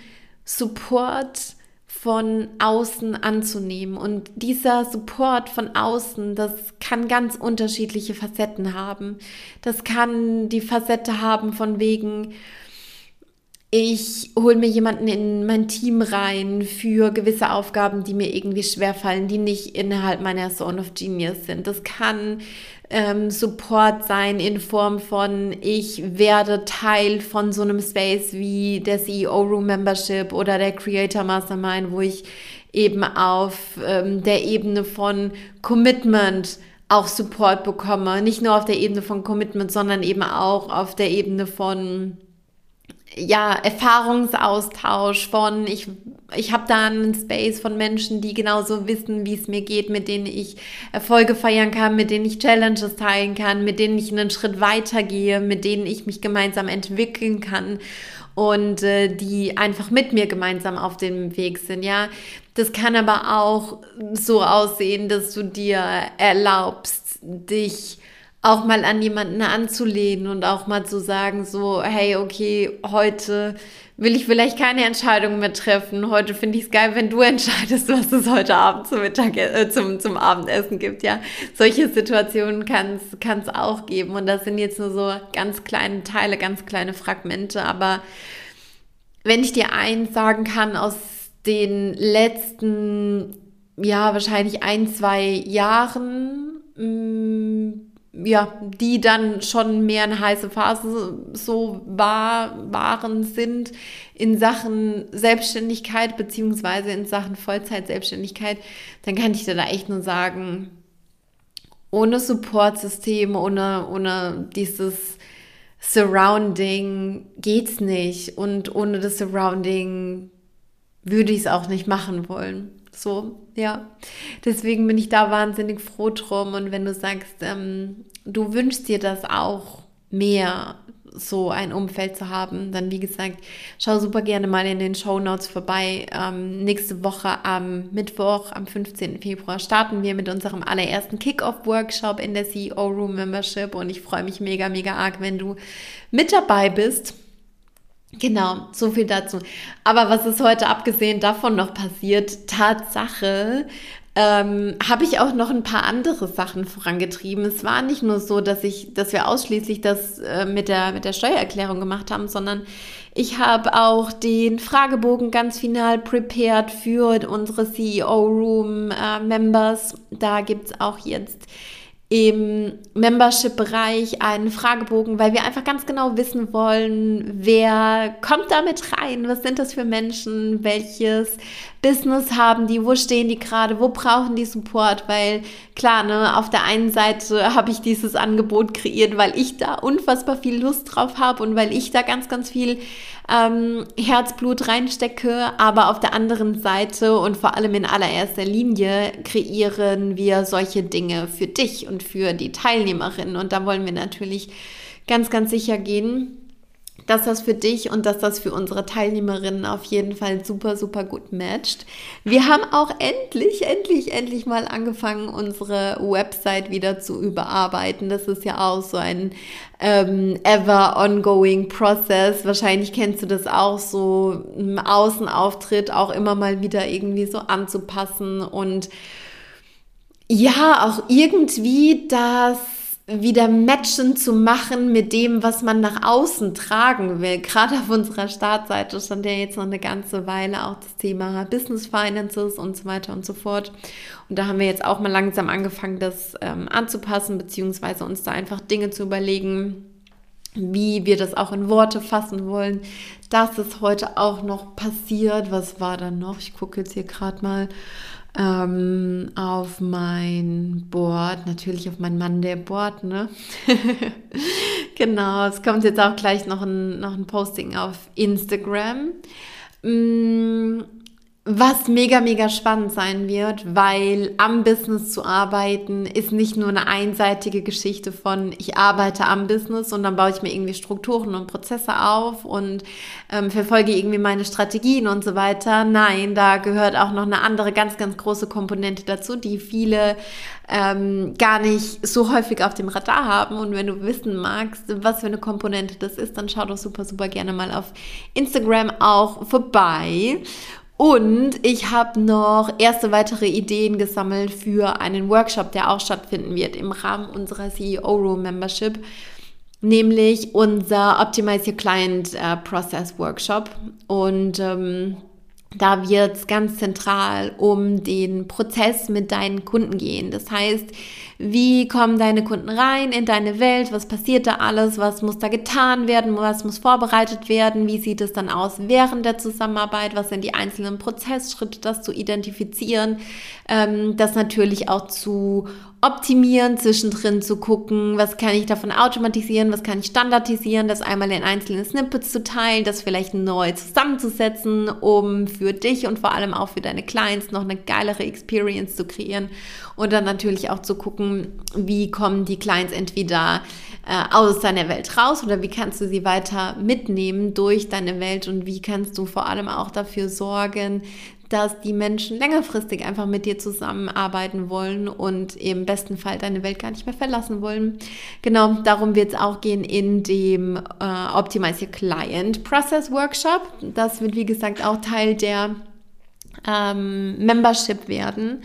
Support 0.46 1.56
von 1.88 2.48
außen 2.60 3.16
anzunehmen. 3.16 3.96
Und 3.96 4.32
dieser 4.36 4.86
Support 4.86 5.50
von 5.50 5.76
außen, 5.76 6.36
das 6.36 6.52
kann 6.80 7.08
ganz 7.08 7.36
unterschiedliche 7.36 8.16
Facetten 8.16 8.74
haben. 8.74 9.18
Das 9.62 9.84
kann 9.84 10.50
die 10.50 10.62
Facette 10.62 11.22
haben 11.22 11.54
von 11.54 11.80
wegen, 11.80 12.34
ich 13.74 14.32
hole 14.38 14.58
mir 14.58 14.68
jemanden 14.68 15.08
in 15.08 15.46
mein 15.46 15.70
Team 15.70 16.02
rein 16.02 16.62
für 16.62 17.12
gewisse 17.12 17.52
Aufgaben, 17.52 18.04
die 18.04 18.14
mir 18.14 18.36
irgendwie 18.36 18.64
schwerfallen, 18.64 19.30
die 19.30 19.38
nicht 19.38 19.78
innerhalb 19.78 20.20
meiner 20.20 20.50
Zone 20.50 20.82
of 20.82 20.94
Genius 20.94 21.46
sind. 21.46 21.68
Das 21.68 21.82
kann 21.86 22.42
ähm, 22.90 23.32
Support 23.32 24.06
sein 24.06 24.42
in 24.42 24.60
Form 24.60 25.00
von, 25.00 25.56
ich 25.62 26.18
werde 26.18 26.66
Teil 26.66 27.22
von 27.22 27.54
so 27.54 27.62
einem 27.62 27.80
Space 27.80 28.34
wie 28.34 28.82
der 28.82 29.02
CEO 29.02 29.42
Room 29.42 29.68
Membership 29.68 30.34
oder 30.34 30.58
der 30.58 30.74
Creator 30.74 31.24
Mastermind, 31.24 31.92
wo 31.92 32.02
ich 32.02 32.26
eben 32.74 33.06
auf 33.06 33.78
ähm, 33.86 34.22
der 34.22 34.44
Ebene 34.44 34.84
von 34.84 35.32
Commitment 35.62 36.60
auch 36.90 37.08
Support 37.08 37.64
bekomme. 37.64 38.22
Nicht 38.22 38.42
nur 38.42 38.58
auf 38.58 38.66
der 38.66 38.78
Ebene 38.78 39.02
von 39.02 39.24
Commitment, 39.24 39.72
sondern 39.72 40.04
eben 40.04 40.24
auch 40.24 40.70
auf 40.70 40.94
der 40.94 41.10
Ebene 41.10 41.48
von 41.48 42.18
ja, 43.16 43.54
Erfahrungsaustausch 43.54 45.28
von, 45.28 45.68
ich, 45.68 45.88
ich 46.36 46.54
habe 46.54 46.64
da 46.68 46.88
einen 46.88 47.14
Space 47.14 47.60
von 47.60 47.78
Menschen, 47.78 48.22
die 48.22 48.34
genauso 48.34 48.88
wissen, 48.88 49.26
wie 49.26 49.34
es 49.34 49.48
mir 49.48 49.62
geht, 49.62 49.90
mit 49.90 50.08
denen 50.08 50.26
ich 50.26 50.56
Erfolge 50.92 51.36
feiern 51.36 51.72
kann, 51.72 51.96
mit 51.96 52.10
denen 52.10 52.26
ich 52.26 52.40
Challenges 52.40 52.96
teilen 52.96 53.36
kann, 53.36 53.66
mit 53.66 53.80
denen 53.80 53.98
ich 53.98 54.12
einen 54.12 54.30
Schritt 54.30 54.62
weitergehe, 54.62 55.42
mit 55.42 55.66
denen 55.66 55.86
ich 55.86 56.06
mich 56.06 56.22
gemeinsam 56.22 56.68
entwickeln 56.68 57.42
kann 57.42 57.80
und 58.34 58.82
äh, 58.82 59.14
die 59.14 59.58
einfach 59.58 59.92
mit 59.92 60.14
mir 60.14 60.28
gemeinsam 60.28 60.78
auf 60.78 60.96
dem 60.96 61.36
Weg 61.36 61.58
sind, 61.58 61.84
ja. 61.84 62.08
Das 62.54 62.72
kann 62.72 62.96
aber 62.96 63.40
auch 63.40 63.80
so 64.14 64.44
aussehen, 64.44 65.10
dass 65.10 65.34
du 65.34 65.44
dir 65.44 65.84
erlaubst, 66.18 67.20
dich 67.22 67.98
auch 68.44 68.66
mal 68.66 68.84
an 68.86 69.02
jemanden 69.02 69.42
anzulehnen 69.44 70.26
und 70.28 70.44
auch 70.46 70.66
mal 70.66 70.84
zu 70.84 71.00
sagen, 71.00 71.46
so, 71.46 71.84
hey, 71.84 72.16
okay, 72.16 72.80
heute 72.90 73.56
will 73.98 74.16
ich 74.16 74.26
vielleicht 74.26 74.58
keine 74.58 74.84
Entscheidung 74.84 75.38
mehr 75.38 75.54
treffen. 75.54 76.10
Heute 76.10 76.34
finde 76.34 76.58
ich 76.58 76.66
es 76.66 76.72
geil, 76.72 76.96
wenn 76.96 77.12
du 77.12 77.22
entscheidest, 77.22 77.88
was 77.88 78.12
es 78.12 78.28
heute 78.28 78.56
Abend 78.56 78.88
zum, 78.88 79.02
Mittag, 79.02 79.38
äh, 79.38 79.70
zum, 79.70 80.00
zum 80.00 80.18
Abendessen 80.18 80.80
gibt. 80.80 81.04
Ja, 81.04 81.22
solche 81.56 81.88
Situationen 81.88 82.66
kann 82.66 83.00
es 83.00 83.50
auch 83.50 83.86
geben. 83.86 84.16
Und 84.16 84.26
das 84.26 84.44
sind 84.44 84.58
jetzt 84.58 84.80
nur 84.80 84.90
so 84.90 85.14
ganz 85.34 85.64
kleine 85.64 86.04
Teile, 86.04 86.38
ganz 86.38 86.66
kleine 86.66 86.96
Fragmente. 86.96 87.64
Aber 87.64 88.02
wenn 89.24 89.44
ich 89.44 89.54
dir 89.54 89.72
eins 89.72 90.16
sagen 90.16 90.46
kann 90.46 90.76
aus 90.76 90.96
den 91.46 91.94
letzten, 91.94 93.38
ja, 93.78 94.14
wahrscheinlich 94.14 94.64
ein, 94.64 94.88
zwei 94.88 95.26
Jahren, 95.46 96.64
mh, 96.76 96.86
mm, 96.86 97.91
ja, 98.14 98.54
die 98.62 99.00
dann 99.00 99.42
schon 99.42 99.86
mehr 99.86 100.04
eine 100.04 100.20
heiße 100.20 100.50
Phase 100.50 101.18
so 101.34 101.82
war, 101.86 102.72
waren, 102.72 103.24
sind 103.24 103.72
in 104.14 104.38
Sachen 104.38 105.06
Selbstständigkeit 105.12 106.18
beziehungsweise 106.18 106.92
in 106.92 107.06
Sachen 107.06 107.38
Vollzeit-Selbstständigkeit, 107.38 108.58
dann 109.04 109.16
kann 109.16 109.32
ich 109.32 109.46
dir 109.46 109.56
da 109.56 109.66
echt 109.66 109.88
nur 109.88 110.02
sagen, 110.02 110.72
ohne 111.90 112.20
Supportsystem, 112.20 113.36
ohne, 113.36 113.88
ohne 113.90 114.50
dieses 114.56 115.18
Surrounding 115.80 117.28
geht's 117.38 117.80
nicht 117.80 118.38
und 118.38 118.76
ohne 118.76 119.00
das 119.00 119.18
Surrounding 119.18 120.32
würde 121.04 121.32
ich 121.32 121.40
es 121.40 121.48
auch 121.48 121.68
nicht 121.68 121.88
machen 121.88 122.30
wollen. 122.30 122.81
So, 123.02 123.48
ja. 123.56 123.88
Deswegen 124.46 124.86
bin 124.86 124.98
ich 124.98 125.10
da 125.10 125.32
wahnsinnig 125.32 125.82
froh 125.82 126.12
drum. 126.12 126.54
Und 126.54 126.72
wenn 126.72 126.86
du 126.86 126.94
sagst, 126.94 127.36
ähm, 127.42 128.06
du 128.26 128.54
wünschst 128.54 128.88
dir 128.88 129.00
das 129.00 129.26
auch 129.26 129.84
mehr, 130.12 130.76
so 131.14 131.50
ein 131.50 131.74
Umfeld 131.74 132.16
zu 132.16 132.30
haben, 132.30 132.72
dann 132.72 132.92
wie 132.92 133.00
gesagt, 133.00 133.44
schau 133.80 134.00
super 134.00 134.22
gerne 134.22 134.48
mal 134.48 134.66
in 134.66 134.80
den 134.80 134.96
Show 134.96 135.20
Notes 135.20 135.48
vorbei. 135.48 136.06
Ähm, 136.12 136.64
nächste 136.64 137.04
Woche 137.04 137.44
am 137.44 137.90
Mittwoch, 137.92 138.52
am 138.52 138.68
15. 138.68 139.22
Februar, 139.22 139.60
starten 139.60 140.04
wir 140.04 140.16
mit 140.16 140.30
unserem 140.30 140.64
allerersten 140.64 141.20
Kick-Off-Workshop 141.20 142.20
in 142.20 142.34
der 142.34 142.50
CEO 142.50 142.88
Room 142.88 143.16
Membership 143.16 143.76
und 143.76 143.90
ich 143.90 144.02
freue 144.02 144.24
mich 144.24 144.40
mega, 144.40 144.70
mega 144.70 144.94
arg, 144.94 145.20
wenn 145.20 145.38
du 145.38 145.56
mit 146.12 146.32
dabei 146.32 146.70
bist. 146.70 147.14
Genau, 148.20 148.68
so 148.74 148.92
viel 148.92 149.06
dazu. 149.06 149.40
Aber 149.84 150.10
was 150.10 150.26
ist 150.26 150.42
heute 150.42 150.68
abgesehen 150.68 151.20
davon 151.20 151.56
noch 151.56 151.74
passiert? 151.74 152.48
Tatsache, 152.48 153.66
ähm, 154.14 154.76
habe 154.86 155.06
ich 155.06 155.20
auch 155.20 155.34
noch 155.34 155.50
ein 155.50 155.64
paar 155.64 155.86
andere 155.86 156.28
Sachen 156.28 156.66
vorangetrieben. 156.66 157.46
Es 157.46 157.64
war 157.64 157.82
nicht 157.82 158.04
nur 158.04 158.20
so, 158.20 158.42
dass 158.42 158.64
ich, 158.66 158.94
dass 158.94 159.14
wir 159.14 159.30
ausschließlich 159.30 159.80
das 159.80 160.20
äh, 160.20 160.46
mit 160.46 160.68
der 160.68 160.92
mit 160.92 161.06
der 161.06 161.14
Steuererklärung 161.14 161.80
gemacht 161.80 162.12
haben, 162.12 162.28
sondern 162.28 162.64
ich 163.16 163.38
habe 163.38 163.74
auch 163.74 164.12
den 164.12 164.60
Fragebogen 164.60 165.32
ganz 165.32 165.60
final 165.60 165.98
prepared 165.98 166.72
für 166.72 167.26
unsere 167.30 167.72
CEO 167.72 168.26
Room 168.26 168.92
äh, 168.92 169.22
Members. 169.22 169.96
Da 170.10 170.42
gibt 170.42 170.66
es 170.68 170.82
auch 170.82 171.00
jetzt 171.06 171.48
im 172.12 172.74
Membership-Bereich 172.94 174.22
einen 174.22 174.52
Fragebogen, 174.52 175.18
weil 175.18 175.32
wir 175.32 175.46
einfach 175.46 175.64
ganz 175.64 175.86
genau 175.86 176.18
wissen 176.18 176.52
wollen, 176.52 177.32
wer 177.36 178.14
kommt 178.20 178.52
damit 178.52 178.84
rein, 178.92 179.30
was 179.30 179.44
sind 179.44 179.60
das 179.60 179.74
für 179.74 179.86
Menschen, 179.86 180.62
welches 180.62 181.38
Business 181.82 182.34
haben 182.34 182.68
die, 182.68 182.86
wo 182.86 182.96
stehen 182.96 183.28
die 183.28 183.40
gerade, 183.40 183.80
wo 183.80 183.90
brauchen 183.90 184.36
die 184.36 184.46
Support, 184.46 185.06
weil 185.08 185.42
klar, 185.76 186.04
ne, 186.04 186.38
auf 186.38 186.52
der 186.52 186.64
einen 186.64 186.92
Seite 186.92 187.56
habe 187.56 187.72
ich 187.72 187.82
dieses 187.82 188.16
Angebot 188.16 188.76
kreiert, 188.76 189.18
weil 189.18 189.36
ich 189.36 189.58
da 189.58 189.76
unfassbar 189.76 190.38
viel 190.38 190.62
Lust 190.62 190.94
drauf 190.94 191.18
habe 191.18 191.42
und 191.42 191.56
weil 191.56 191.74
ich 191.74 191.90
da 191.90 192.04
ganz, 192.04 192.30
ganz 192.30 192.52
viel 192.52 192.78
ähm, 193.28 193.86
Herzblut 193.98 194.68
reinstecke, 194.68 195.54
aber 195.58 195.90
auf 195.90 196.00
der 196.00 196.14
anderen 196.14 196.62
Seite 196.62 197.18
und 197.18 197.36
vor 197.36 197.58
allem 197.58 197.74
in 197.74 197.86
allererster 197.86 198.46
Linie 198.46 199.12
kreieren 199.24 200.18
wir 200.18 200.46
solche 200.46 200.84
Dinge 200.84 201.28
für 201.28 201.48
dich 201.48 201.88
und 201.88 202.04
für 202.04 202.34
die 202.34 202.52
Teilnehmerinnen. 202.52 203.36
Und 203.36 203.54
da 203.54 203.66
wollen 203.66 203.86
wir 203.86 203.94
natürlich 203.94 204.50
ganz, 205.08 205.32
ganz 205.32 205.50
sicher 205.50 205.80
gehen, 205.80 206.41
dass 207.08 207.26
das 207.26 207.42
für 207.42 207.54
dich 207.54 207.92
und 207.92 208.06
dass 208.06 208.20
das 208.20 208.40
für 208.40 208.54
unsere 208.54 208.86
Teilnehmerinnen 208.86 209.66
auf 209.66 209.84
jeden 209.86 210.16
Fall 210.16 210.46
super, 210.46 210.78
super 210.78 211.04
gut 211.04 211.32
matcht. 211.32 211.86
Wir 212.24 212.48
haben 212.48 212.64
auch 212.72 212.92
endlich, 213.00 213.66
endlich, 213.66 214.14
endlich 214.14 214.46
mal 214.46 214.68
angefangen, 214.68 215.30
unsere 215.30 215.98
Website 216.02 216.70
wieder 216.70 217.00
zu 217.00 217.22
überarbeiten. 217.22 218.10
Das 218.10 218.28
ist 218.28 218.46
ja 218.46 218.70
auch 218.70 218.82
so 218.82 218.98
ein 218.98 219.32
ähm, 219.80 220.40
ever 220.44 220.98
ongoing 220.98 221.68
process. 221.68 222.46
Wahrscheinlich 222.46 222.94
kennst 222.94 223.22
du 223.22 223.26
das 223.26 223.48
auch 223.48 223.80
so 223.80 224.44
im 224.58 224.80
Außenauftritt 224.80 225.92
auch 225.92 226.12
immer 226.12 226.36
mal 226.36 226.62
wieder 226.62 226.88
irgendwie 226.88 227.26
so 227.26 227.40
anzupassen 227.40 228.42
und 228.42 228.90
ja, 230.34 230.88
auch 230.88 231.10
irgendwie 231.10 232.08
das 232.08 232.58
wieder 233.20 233.48
matchen 233.48 234.16
zu 234.16 234.34
machen 234.34 234.92
mit 234.92 235.12
dem, 235.12 235.44
was 235.44 235.62
man 235.62 235.82
nach 235.82 236.08
außen 236.08 236.54
tragen 236.54 237.22
will. 237.22 237.40
Gerade 237.40 237.76
auf 237.76 237.90
unserer 237.90 238.28
Startseite 238.28 239.00
stand 239.02 239.26
ja 239.26 239.32
jetzt 239.32 239.58
noch 239.58 239.66
eine 239.66 239.80
ganze 239.80 240.28
Weile 240.28 240.66
auch 240.68 240.76
das 240.76 240.96
Thema 240.98 241.44
Business 241.46 241.88
Finances 241.88 242.56
und 242.56 242.78
so 242.78 242.86
weiter 242.86 243.14
und 243.14 243.26
so 243.26 243.34
fort. 243.34 243.72
Und 244.30 244.40
da 244.40 244.48
haben 244.48 244.60
wir 244.60 244.66
jetzt 244.66 244.86
auch 244.86 245.00
mal 245.00 245.12
langsam 245.12 245.50
angefangen, 245.50 246.00
das 246.00 246.36
ähm, 246.42 246.70
anzupassen, 246.70 247.38
beziehungsweise 247.38 248.06
uns 248.06 248.24
da 248.24 248.32
einfach 248.32 248.62
Dinge 248.62 248.90
zu 248.92 249.04
überlegen, 249.04 249.86
wie 250.54 251.06
wir 251.06 251.18
das 251.18 251.36
auch 251.36 251.52
in 251.52 251.70
Worte 251.70 252.02
fassen 252.02 252.48
wollen. 252.48 252.82
Das 253.30 253.58
ist 253.58 253.82
heute 253.82 254.18
auch 254.18 254.44
noch 254.44 254.76
passiert. 254.76 255.52
Was 255.52 255.80
war 255.80 255.98
da 255.98 256.12
noch? 256.12 256.40
Ich 256.40 256.54
gucke 256.54 256.82
jetzt 256.82 256.94
hier 256.94 257.04
gerade 257.04 257.42
mal 257.42 257.70
ähm, 258.38 259.32
auf 259.36 259.82
mein 259.82 260.88
Board, 260.90 261.48
natürlich 261.48 261.90
auf 261.90 262.00
meinen 262.00 262.18
Mann 262.18 262.42
der 262.42 262.56
Board, 262.56 263.04
ne? 263.04 263.30
genau, 264.96 265.48
es 265.48 265.62
kommt 265.62 265.84
jetzt 265.84 266.00
auch 266.00 266.16
gleich 266.16 266.46
noch 266.48 266.62
ein, 266.62 267.00
noch 267.00 267.14
ein 267.14 267.28
Posting 267.28 267.76
auf 267.76 267.98
Instagram. 268.16 269.12
Was 271.44 271.88
mega, 271.88 272.22
mega 272.22 272.50
spannend 272.50 272.92
sein 272.92 273.28
wird, 273.28 273.76
weil 273.76 274.36
am 274.38 274.64
Business 274.64 275.12
zu 275.12 275.26
arbeiten 275.26 276.06
ist 276.06 276.32
nicht 276.32 276.56
nur 276.56 276.70
eine 276.70 276.86
einseitige 276.86 277.64
Geschichte 277.64 278.12
von, 278.12 278.54
ich 278.60 278.78
arbeite 278.78 279.26
am 279.26 279.48
Business 279.48 279.92
und 279.92 280.04
dann 280.04 280.16
baue 280.16 280.30
ich 280.30 280.44
mir 280.44 280.54
irgendwie 280.54 280.76
Strukturen 280.76 281.34
und 281.34 281.48
Prozesse 281.48 282.00
auf 282.00 282.46
und 282.46 282.84
ähm, 283.32 283.50
verfolge 283.50 283.92
irgendwie 283.92 284.20
meine 284.20 284.46
Strategien 284.46 285.08
und 285.08 285.24
so 285.24 285.34
weiter. 285.34 285.84
Nein, 285.84 286.36
da 286.36 286.58
gehört 286.58 286.96
auch 286.96 287.12
noch 287.12 287.24
eine 287.24 287.42
andere 287.42 287.72
ganz, 287.72 287.98
ganz 287.98 288.18
große 288.18 288.46
Komponente 288.46 289.02
dazu, 289.04 289.36
die 289.36 289.58
viele 289.58 290.18
ähm, 290.70 291.34
gar 291.40 291.58
nicht 291.58 292.06
so 292.06 292.32
häufig 292.32 292.64
auf 292.64 292.76
dem 292.76 292.88
Radar 292.88 293.26
haben. 293.26 293.58
Und 293.58 293.72
wenn 293.72 293.88
du 293.88 294.04
wissen 294.04 294.38
magst, 294.38 294.84
was 294.88 295.22
für 295.22 295.26
eine 295.26 295.40
Komponente 295.40 295.96
das 295.98 296.14
ist, 296.18 296.38
dann 296.38 296.50
schau 296.50 296.66
doch 296.66 296.78
super, 296.78 297.04
super 297.04 297.28
gerne 297.28 297.52
mal 297.52 297.72
auf 297.72 297.94
Instagram 298.36 298.92
auch 299.00 299.48
vorbei. 299.48 300.40
Und 301.02 301.66
ich 301.66 301.90
habe 301.90 302.20
noch 302.20 302.70
erste 302.78 303.12
weitere 303.12 303.48
Ideen 303.48 303.98
gesammelt 303.98 304.52
für 304.54 305.02
einen 305.02 305.30
Workshop, 305.30 305.72
der 305.72 305.90
auch 305.90 306.00
stattfinden 306.00 306.54
wird 306.54 306.76
im 306.76 306.92
Rahmen 306.92 307.28
unserer 307.28 307.72
CEO 307.72 308.18
Room 308.18 308.44
Membership, 308.44 309.04
nämlich 309.82 310.54
unser 310.54 311.20
Optimize 311.20 311.72
Your 311.72 311.76
Client 311.76 312.36
äh, 312.36 312.56
Process 312.56 313.18
Workshop. 313.18 313.72
Und 314.06 314.60
ähm, 314.60 315.18
da 315.76 316.08
wird 316.08 316.36
es 316.36 316.46
ganz 316.46 316.78
zentral 316.78 317.56
um 317.58 318.04
den 318.04 318.48
Prozess 318.48 319.10
mit 319.10 319.32
deinen 319.32 319.66
Kunden 319.66 319.98
gehen. 319.98 320.30
Das 320.30 320.52
heißt, 320.52 320.86
wie 321.42 321.88
kommen 321.88 322.20
deine 322.20 322.44
Kunden 322.44 322.70
rein 322.70 323.12
in 323.12 323.26
deine 323.26 323.60
Welt, 323.60 323.92
was 323.92 324.08
passiert 324.08 324.48
da 324.48 324.56
alles, 324.56 324.98
was 324.98 325.22
muss 325.22 325.40
da 325.40 325.48
getan 325.48 326.08
werden, 326.08 326.38
was 326.38 326.64
muss 326.64 326.78
vorbereitet 326.78 327.50
werden, 327.50 327.88
wie 327.88 328.00
sieht 328.00 328.22
es 328.22 328.34
dann 328.34 328.50
aus 328.50 328.76
während 328.78 329.26
der 329.26 329.38
Zusammenarbeit, 329.38 330.16
was 330.16 330.30
sind 330.30 330.44
die 330.44 330.54
einzelnen 330.54 331.00
Prozessschritte, 331.00 331.80
das 331.80 332.02
zu 332.04 332.12
identifizieren, 332.12 333.18
ähm, 333.68 334.16
das 334.18 334.36
natürlich 334.36 334.90
auch 334.90 335.08
zu 335.08 335.68
optimieren, 336.04 336.78
zwischendrin 336.78 337.44
zu 337.44 337.58
gucken, 337.58 338.18
was 338.18 338.38
kann 338.38 338.56
ich 338.56 338.66
davon 338.66 338.92
automatisieren, 338.92 339.72
was 339.72 339.84
kann 339.84 340.00
ich 340.00 340.08
standardisieren, 340.08 340.88
das 340.88 341.04
einmal 341.04 341.32
in 341.32 341.44
einzelne 341.44 341.86
Snippets 341.86 342.32
zu 342.32 342.44
teilen, 342.44 342.84
das 342.84 343.04
vielleicht 343.04 343.36
neu 343.36 343.72
zusammenzusetzen, 343.74 344.90
um 344.90 345.48
für 345.48 345.74
dich 345.74 346.08
und 346.08 346.18
vor 346.18 346.34
allem 346.34 346.56
auch 346.56 346.70
für 346.70 346.82
deine 346.82 347.04
Clients 347.04 347.52
noch 347.52 347.62
eine 347.62 347.76
geilere 347.76 348.24
Experience 348.24 348.96
zu 348.96 349.06
kreieren 349.06 349.50
und 349.96 350.12
dann 350.12 350.24
natürlich 350.24 350.72
auch 350.72 350.80
zu 350.80 350.96
gucken, 350.96 351.31
wie 351.76 352.12
kommen 352.12 352.46
die 352.46 352.58
Clients 352.58 352.94
entweder 352.94 353.62
äh, 354.08 354.24
aus 354.34 354.60
deiner 354.60 354.90
Welt 354.90 355.18
raus 355.18 355.44
oder 355.44 355.62
wie 355.62 355.68
kannst 355.68 356.02
du 356.02 356.08
sie 356.08 356.26
weiter 356.26 356.76
mitnehmen 356.82 357.54
durch 357.54 357.90
deine 357.90 358.20
Welt 358.20 358.48
und 358.48 358.66
wie 358.66 358.82
kannst 358.82 359.18
du 359.18 359.26
vor 359.26 359.46
allem 359.48 359.68
auch 359.68 359.92
dafür 359.92 360.30
sorgen, 360.30 361.04
dass 361.52 361.82
die 361.82 361.94
Menschen 361.94 362.40
längerfristig 362.40 363.06
einfach 363.06 363.26
mit 363.26 363.46
dir 363.46 363.60
zusammenarbeiten 363.60 364.70
wollen 364.70 365.10
und 365.10 365.56
im 365.58 365.86
besten 365.86 366.18
Fall 366.18 366.38
deine 366.38 366.64
Welt 366.64 366.80
gar 366.80 366.92
nicht 366.92 367.06
mehr 367.06 367.14
verlassen 367.14 367.62
wollen. 367.62 368.00
Genau, 368.42 368.76
darum 368.84 369.16
wird 369.16 369.34
es 369.34 369.40
auch 369.40 369.60
gehen 369.60 369.84
in 369.84 370.24
dem 370.24 370.78
äh, 370.78 371.36
Optimize 371.36 371.86
Your 371.86 371.92
Client 371.92 372.64
Process 372.64 373.12
Workshop. 373.12 373.68
Das 373.82 374.22
wird, 374.22 374.36
wie 374.36 374.46
gesagt, 374.46 374.86
auch 374.86 375.02
Teil 375.02 375.36
der 375.36 375.76
ähm, 376.68 377.38
Membership 377.40 378.08
werden, 378.08 378.62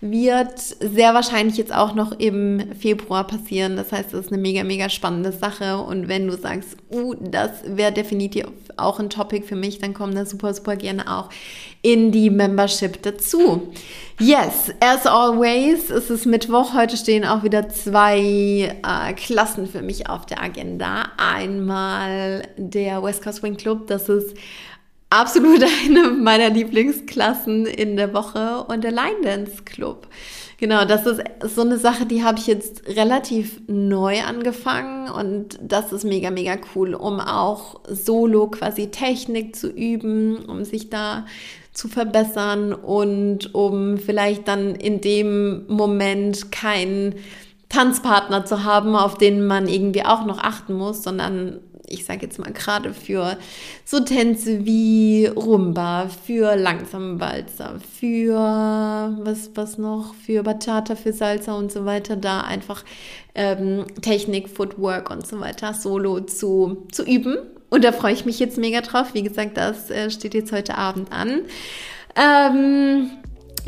wird 0.00 0.58
sehr 0.58 1.14
wahrscheinlich 1.14 1.56
jetzt 1.56 1.74
auch 1.74 1.94
noch 1.94 2.12
im 2.12 2.74
Februar 2.78 3.26
passieren. 3.26 3.76
Das 3.76 3.92
heißt, 3.92 4.12
das 4.12 4.26
ist 4.26 4.32
eine 4.32 4.40
mega, 4.40 4.62
mega 4.64 4.88
spannende 4.88 5.32
Sache. 5.32 5.78
Und 5.78 6.08
wenn 6.08 6.26
du 6.26 6.36
sagst, 6.36 6.76
uh, 6.92 7.14
das 7.18 7.50
wäre 7.66 7.92
definitiv 7.92 8.46
auch 8.76 9.00
ein 9.00 9.10
Topic 9.10 9.46
für 9.46 9.56
mich, 9.56 9.78
dann 9.78 9.94
komm 9.94 10.14
da 10.14 10.24
super, 10.24 10.54
super 10.54 10.76
gerne 10.76 11.10
auch 11.10 11.28
in 11.82 12.12
die 12.12 12.30
Membership 12.30 13.02
dazu. 13.02 13.72
Yes, 14.18 14.72
as 14.80 15.06
always, 15.06 15.90
es 15.90 16.10
ist 16.10 16.26
Mittwoch. 16.26 16.74
Heute 16.74 16.96
stehen 16.96 17.24
auch 17.24 17.42
wieder 17.42 17.68
zwei 17.68 18.18
äh, 18.20 19.12
Klassen 19.14 19.66
für 19.66 19.82
mich 19.82 20.08
auf 20.08 20.26
der 20.26 20.42
Agenda. 20.42 21.08
Einmal 21.16 22.42
der 22.56 23.02
West 23.02 23.24
Coast 23.24 23.38
Swing 23.38 23.56
Club, 23.56 23.86
das 23.86 24.08
ist 24.08 24.36
absolut 25.10 25.62
eine 25.84 26.10
meiner 26.10 26.48
Lieblingsklassen 26.50 27.66
in 27.66 27.96
der 27.96 28.14
Woche 28.14 28.64
und 28.64 28.82
der 28.82 28.92
Line 28.92 29.20
Dance 29.22 29.62
Club. 29.64 30.08
Genau, 30.58 30.84
das 30.84 31.06
ist 31.06 31.22
so 31.42 31.62
eine 31.62 31.78
Sache, 31.78 32.04
die 32.04 32.22
habe 32.22 32.38
ich 32.38 32.46
jetzt 32.46 32.86
relativ 32.86 33.62
neu 33.66 34.20
angefangen 34.20 35.10
und 35.10 35.58
das 35.62 35.90
ist 35.90 36.04
mega, 36.04 36.30
mega 36.30 36.58
cool, 36.74 36.94
um 36.94 37.18
auch 37.18 37.80
solo 37.88 38.48
quasi 38.48 38.88
Technik 38.88 39.56
zu 39.56 39.68
üben, 39.68 40.44
um 40.44 40.64
sich 40.64 40.90
da 40.90 41.24
zu 41.72 41.88
verbessern 41.88 42.74
und 42.74 43.54
um 43.54 43.96
vielleicht 43.96 44.48
dann 44.48 44.74
in 44.74 45.00
dem 45.00 45.66
Moment 45.68 46.52
keinen 46.52 47.14
Tanzpartner 47.70 48.44
zu 48.44 48.62
haben, 48.64 48.94
auf 48.96 49.16
den 49.16 49.46
man 49.46 49.66
irgendwie 49.66 50.04
auch 50.04 50.26
noch 50.26 50.40
achten 50.40 50.74
muss, 50.74 51.02
sondern 51.02 51.60
ich 51.90 52.04
sage 52.04 52.22
jetzt 52.22 52.38
mal 52.38 52.52
gerade 52.52 52.94
für 52.94 53.36
so 53.84 54.00
Tänze 54.00 54.64
wie 54.64 55.26
Rumba, 55.26 56.08
für 56.08 56.56
langsame 56.56 57.20
Walzer, 57.20 57.80
für 57.98 58.36
was, 59.20 59.50
was 59.54 59.76
noch, 59.76 60.14
für 60.14 60.42
Bachata, 60.42 60.94
für 60.94 61.12
Salsa 61.12 61.52
und 61.54 61.70
so 61.70 61.84
weiter, 61.84 62.16
da 62.16 62.42
einfach 62.42 62.84
ähm, 63.34 63.84
Technik, 64.00 64.48
Footwork 64.48 65.10
und 65.10 65.26
so 65.26 65.40
weiter 65.40 65.74
solo 65.74 66.20
zu, 66.20 66.86
zu 66.92 67.04
üben. 67.04 67.36
Und 67.68 67.84
da 67.84 67.92
freue 67.92 68.12
ich 68.12 68.24
mich 68.24 68.38
jetzt 68.38 68.58
mega 68.58 68.80
drauf. 68.80 69.14
Wie 69.14 69.22
gesagt, 69.22 69.56
das 69.56 69.90
äh, 69.90 70.10
steht 70.10 70.34
jetzt 70.34 70.52
heute 70.52 70.76
Abend 70.78 71.12
an. 71.12 71.42
Ähm, 72.16 73.10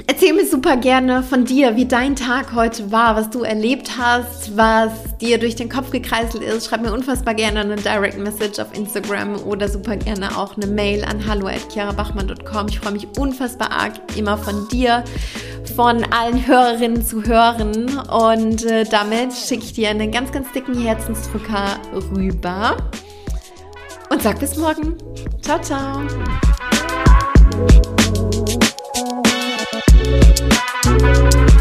Erzähl 0.06 0.32
mir 0.34 0.46
super 0.46 0.76
gerne 0.76 1.22
von 1.22 1.44
dir, 1.44 1.76
wie 1.76 1.86
dein 1.86 2.16
Tag 2.16 2.54
heute 2.54 2.90
war, 2.90 3.16
was 3.16 3.30
du 3.30 3.42
erlebt 3.42 3.92
hast, 3.98 4.56
was 4.56 4.92
dir 5.20 5.38
durch 5.38 5.54
den 5.54 5.68
Kopf 5.68 5.90
gekreiselt 5.90 6.42
ist. 6.42 6.66
Schreib 6.66 6.82
mir 6.82 6.92
unfassbar 6.92 7.34
gerne 7.34 7.60
eine 7.60 7.76
Direct 7.76 8.18
Message 8.18 8.58
auf 8.58 8.76
Instagram 8.76 9.36
oder 9.44 9.68
super 9.68 9.96
gerne 9.96 10.36
auch 10.36 10.56
eine 10.56 10.66
Mail 10.66 11.04
an 11.04 11.26
hallo@chiarabachmann.com. 11.26 12.68
Ich 12.68 12.80
freue 12.80 12.92
mich 12.92 13.06
unfassbar 13.18 13.70
arg 13.70 13.92
immer 14.16 14.36
von 14.36 14.68
dir, 14.68 15.04
von 15.76 16.04
allen 16.12 16.46
Hörerinnen 16.46 17.04
zu 17.04 17.24
hören 17.24 17.98
und 18.08 18.64
äh, 18.64 18.84
damit 18.84 19.32
schicke 19.32 19.64
ich 19.64 19.72
dir 19.72 19.90
einen 19.90 20.10
ganz, 20.10 20.32
ganz 20.32 20.50
dicken 20.52 20.74
Herzensdrücker 20.74 21.78
rüber 22.14 22.76
und 24.10 24.22
sag 24.22 24.40
bis 24.40 24.56
morgen. 24.56 24.96
Ciao, 25.40 25.60
ciao. 25.60 26.02
Thank 30.04 31.51